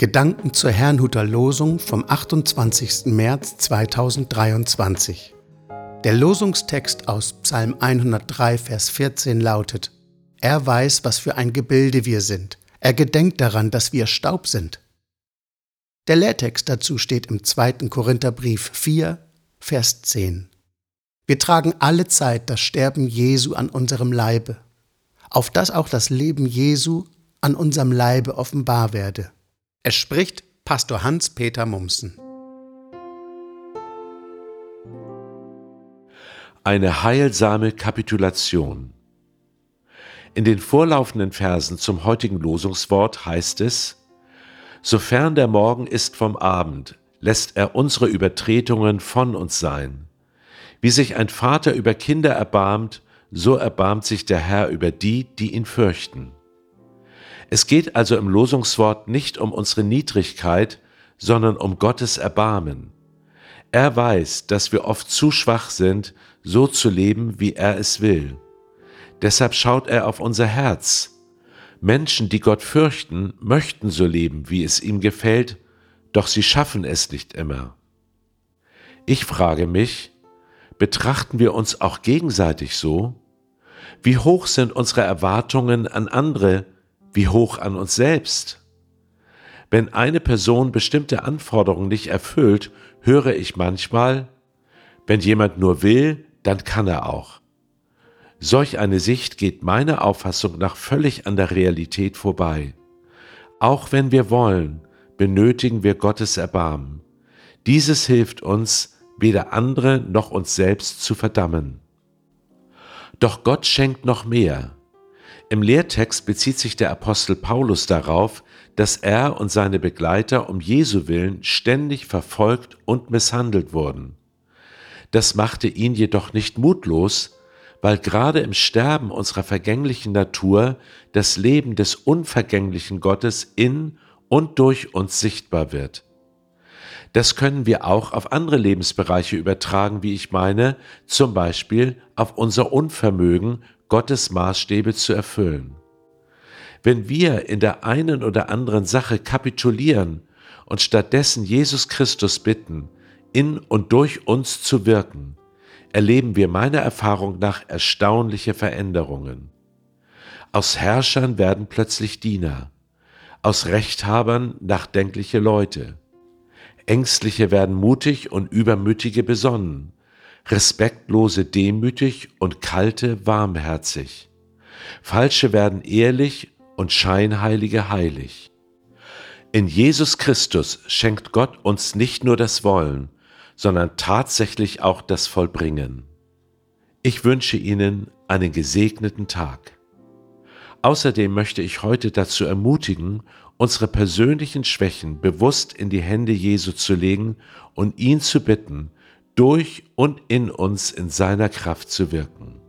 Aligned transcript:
Gedanken 0.00 0.54
zur 0.54 0.70
Herrnhuter 0.70 1.24
Losung 1.24 1.78
vom 1.78 2.06
28. 2.08 3.04
März 3.12 3.58
2023. 3.58 5.34
Der 6.04 6.14
Losungstext 6.14 7.06
aus 7.06 7.34
Psalm 7.42 7.76
103, 7.78 8.56
Vers 8.56 8.88
14 8.88 9.42
lautet, 9.42 9.92
Er 10.40 10.64
weiß, 10.64 11.04
was 11.04 11.18
für 11.18 11.36
ein 11.36 11.52
Gebilde 11.52 12.06
wir 12.06 12.22
sind. 12.22 12.56
Er 12.80 12.94
gedenkt 12.94 13.42
daran, 13.42 13.70
dass 13.70 13.92
wir 13.92 14.06
Staub 14.06 14.46
sind. 14.46 14.80
Der 16.08 16.16
Lehrtext 16.16 16.70
dazu 16.70 16.96
steht 16.96 17.26
im 17.26 17.44
2. 17.44 17.90
Korintherbrief 17.90 18.70
4, 18.72 19.18
Vers 19.58 20.00
10. 20.00 20.48
Wir 21.26 21.38
tragen 21.38 21.74
alle 21.78 22.06
Zeit 22.06 22.48
das 22.48 22.60
Sterben 22.60 23.06
Jesu 23.06 23.52
an 23.52 23.68
unserem 23.68 24.12
Leibe, 24.14 24.56
auf 25.28 25.50
dass 25.50 25.70
auch 25.70 25.90
das 25.90 26.08
Leben 26.08 26.46
Jesu 26.46 27.04
an 27.42 27.54
unserem 27.54 27.92
Leibe 27.92 28.38
offenbar 28.38 28.94
werde. 28.94 29.30
Es 29.82 29.94
spricht 29.94 30.44
Pastor 30.66 31.04
Hans-Peter 31.04 31.64
Mumsen. 31.64 32.18
Eine 36.62 37.02
heilsame 37.02 37.72
Kapitulation. 37.72 38.92
In 40.34 40.44
den 40.44 40.58
vorlaufenden 40.58 41.32
Versen 41.32 41.78
zum 41.78 42.04
heutigen 42.04 42.38
Losungswort 42.38 43.24
heißt 43.24 43.62
es, 43.62 43.96
Sofern 44.82 45.34
der 45.34 45.48
Morgen 45.48 45.86
ist 45.86 46.14
vom 46.14 46.36
Abend, 46.36 46.98
lässt 47.20 47.56
er 47.56 47.74
unsere 47.74 48.06
Übertretungen 48.06 49.00
von 49.00 49.34
uns 49.34 49.60
sein. 49.60 50.08
Wie 50.82 50.90
sich 50.90 51.16
ein 51.16 51.30
Vater 51.30 51.72
über 51.72 51.94
Kinder 51.94 52.32
erbarmt, 52.32 53.00
so 53.30 53.56
erbarmt 53.56 54.04
sich 54.04 54.26
der 54.26 54.40
Herr 54.40 54.68
über 54.68 54.90
die, 54.90 55.24
die 55.24 55.54
ihn 55.54 55.64
fürchten. 55.64 56.32
Es 57.50 57.66
geht 57.66 57.96
also 57.96 58.16
im 58.16 58.28
Losungswort 58.28 59.08
nicht 59.08 59.36
um 59.36 59.52
unsere 59.52 59.82
Niedrigkeit, 59.82 60.78
sondern 61.18 61.56
um 61.56 61.78
Gottes 61.78 62.16
Erbarmen. 62.16 62.92
Er 63.72 63.94
weiß, 63.96 64.46
dass 64.46 64.72
wir 64.72 64.84
oft 64.84 65.10
zu 65.10 65.32
schwach 65.32 65.70
sind, 65.70 66.14
so 66.42 66.68
zu 66.68 66.88
leben, 66.88 67.40
wie 67.40 67.54
er 67.54 67.76
es 67.76 68.00
will. 68.00 68.36
Deshalb 69.20 69.54
schaut 69.54 69.88
er 69.88 70.06
auf 70.06 70.20
unser 70.20 70.46
Herz. 70.46 71.18
Menschen, 71.80 72.28
die 72.28 72.40
Gott 72.40 72.62
fürchten, 72.62 73.34
möchten 73.40 73.90
so 73.90 74.06
leben, 74.06 74.48
wie 74.48 74.64
es 74.64 74.80
ihm 74.80 75.00
gefällt, 75.00 75.58
doch 76.12 76.28
sie 76.28 76.42
schaffen 76.42 76.84
es 76.84 77.10
nicht 77.10 77.34
immer. 77.34 77.76
Ich 79.06 79.24
frage 79.24 79.66
mich, 79.66 80.12
betrachten 80.78 81.38
wir 81.38 81.52
uns 81.54 81.80
auch 81.80 82.02
gegenseitig 82.02 82.76
so? 82.76 83.14
Wie 84.02 84.18
hoch 84.18 84.46
sind 84.46 84.72
unsere 84.72 85.02
Erwartungen 85.02 85.88
an 85.88 86.08
andere, 86.08 86.66
wie 87.12 87.28
hoch 87.28 87.58
an 87.58 87.76
uns 87.76 87.94
selbst. 87.94 88.60
Wenn 89.70 89.92
eine 89.92 90.20
Person 90.20 90.72
bestimmte 90.72 91.22
Anforderungen 91.22 91.88
nicht 91.88 92.08
erfüllt, 92.08 92.70
höre 93.00 93.34
ich 93.34 93.56
manchmal, 93.56 94.28
wenn 95.06 95.20
jemand 95.20 95.58
nur 95.58 95.82
will, 95.82 96.24
dann 96.42 96.64
kann 96.64 96.86
er 96.86 97.08
auch. 97.08 97.40
Solch 98.38 98.78
eine 98.78 99.00
Sicht 99.00 99.38
geht 99.38 99.62
meiner 99.62 100.02
Auffassung 100.04 100.58
nach 100.58 100.76
völlig 100.76 101.26
an 101.26 101.36
der 101.36 101.50
Realität 101.50 102.16
vorbei. 102.16 102.74
Auch 103.58 103.92
wenn 103.92 104.12
wir 104.12 104.30
wollen, 104.30 104.80
benötigen 105.18 105.82
wir 105.82 105.94
Gottes 105.94 106.38
Erbarmen. 106.38 107.02
Dieses 107.66 108.06
hilft 108.06 108.40
uns, 108.40 108.98
weder 109.18 109.52
andere 109.52 110.00
noch 110.00 110.30
uns 110.30 110.54
selbst 110.54 111.02
zu 111.02 111.14
verdammen. 111.14 111.80
Doch 113.18 113.44
Gott 113.44 113.66
schenkt 113.66 114.06
noch 114.06 114.24
mehr. 114.24 114.74
Im 115.52 115.62
Lehrtext 115.62 116.26
bezieht 116.26 116.60
sich 116.60 116.76
der 116.76 116.92
Apostel 116.92 117.34
Paulus 117.34 117.86
darauf, 117.86 118.44
dass 118.76 118.96
er 118.96 119.40
und 119.40 119.50
seine 119.50 119.80
Begleiter 119.80 120.48
um 120.48 120.60
Jesu 120.60 121.08
willen 121.08 121.42
ständig 121.42 122.06
verfolgt 122.06 122.78
und 122.84 123.10
misshandelt 123.10 123.72
wurden. 123.72 124.14
Das 125.10 125.34
machte 125.34 125.66
ihn 125.66 125.94
jedoch 125.94 126.32
nicht 126.32 126.56
mutlos, 126.56 127.36
weil 127.82 127.98
gerade 127.98 128.38
im 128.38 128.52
Sterben 128.52 129.10
unserer 129.10 129.42
vergänglichen 129.42 130.12
Natur 130.12 130.76
das 131.10 131.36
Leben 131.36 131.74
des 131.74 131.96
unvergänglichen 131.96 133.00
Gottes 133.00 133.52
in 133.56 133.98
und 134.28 134.60
durch 134.60 134.94
uns 134.94 135.18
sichtbar 135.18 135.72
wird. 135.72 136.04
Das 137.12 137.34
können 137.34 137.66
wir 137.66 137.84
auch 137.84 138.12
auf 138.12 138.30
andere 138.30 138.56
Lebensbereiche 138.56 139.34
übertragen, 139.34 140.04
wie 140.04 140.14
ich 140.14 140.30
meine, 140.30 140.76
zum 141.06 141.34
Beispiel 141.34 142.00
auf 142.14 142.38
unser 142.38 142.72
Unvermögen, 142.72 143.64
Gottes 143.90 144.30
Maßstäbe 144.30 144.94
zu 144.94 145.12
erfüllen. 145.12 145.76
Wenn 146.82 147.10
wir 147.10 147.50
in 147.50 147.60
der 147.60 147.84
einen 147.84 148.22
oder 148.24 148.48
anderen 148.48 148.86
Sache 148.86 149.18
kapitulieren 149.18 150.22
und 150.64 150.80
stattdessen 150.80 151.44
Jesus 151.44 151.88
Christus 151.88 152.38
bitten, 152.38 152.88
in 153.32 153.58
und 153.58 153.92
durch 153.92 154.26
uns 154.26 154.62
zu 154.62 154.86
wirken, 154.86 155.36
erleben 155.92 156.36
wir 156.36 156.48
meiner 156.48 156.78
Erfahrung 156.78 157.38
nach 157.38 157.68
erstaunliche 157.68 158.54
Veränderungen. 158.54 159.50
Aus 160.52 160.78
Herrschern 160.78 161.36
werden 161.36 161.66
plötzlich 161.68 162.20
Diener, 162.20 162.70
aus 163.42 163.66
Rechthabern 163.66 164.54
nachdenkliche 164.60 165.38
Leute, 165.38 165.98
Ängstliche 166.86 167.50
werden 167.50 167.74
mutig 167.74 168.32
und 168.32 168.52
Übermütige 168.52 169.22
besonnen, 169.22 169.92
Respektlose 170.50 171.44
demütig 171.44 172.28
und 172.38 172.60
Kalte 172.60 173.24
warmherzig. 173.26 174.28
Falsche 175.02 175.52
werden 175.52 175.82
ehrlich 175.82 176.52
und 176.76 176.92
Scheinheilige 176.92 177.88
heilig. 177.88 178.50
In 179.52 179.66
Jesus 179.66 180.18
Christus 180.18 180.80
schenkt 180.86 181.32
Gott 181.32 181.58
uns 181.64 181.94
nicht 181.94 182.24
nur 182.24 182.36
das 182.36 182.64
Wollen, 182.64 183.10
sondern 183.54 183.96
tatsächlich 183.96 184.82
auch 184.82 185.02
das 185.02 185.26
Vollbringen. 185.26 186.04
Ich 187.02 187.24
wünsche 187.24 187.56
Ihnen 187.56 188.10
einen 188.26 188.52
gesegneten 188.52 189.26
Tag. 189.28 189.78
Außerdem 190.82 191.32
möchte 191.32 191.62
ich 191.62 191.82
heute 191.82 192.10
dazu 192.10 192.44
ermutigen, 192.44 193.22
unsere 193.56 193.86
persönlichen 193.86 194.64
Schwächen 194.64 195.20
bewusst 195.20 195.74
in 195.74 195.90
die 195.90 196.00
Hände 196.00 196.32
Jesu 196.32 196.72
zu 196.72 196.94
legen 196.94 197.36
und 197.74 197.98
ihn 197.98 198.20
zu 198.20 198.40
bitten, 198.40 198.90
durch 199.34 199.84
und 199.94 200.22
in 200.28 200.50
uns 200.50 200.90
in 200.90 201.08
seiner 201.08 201.48
Kraft 201.48 201.90
zu 201.90 202.12
wirken. 202.12 202.60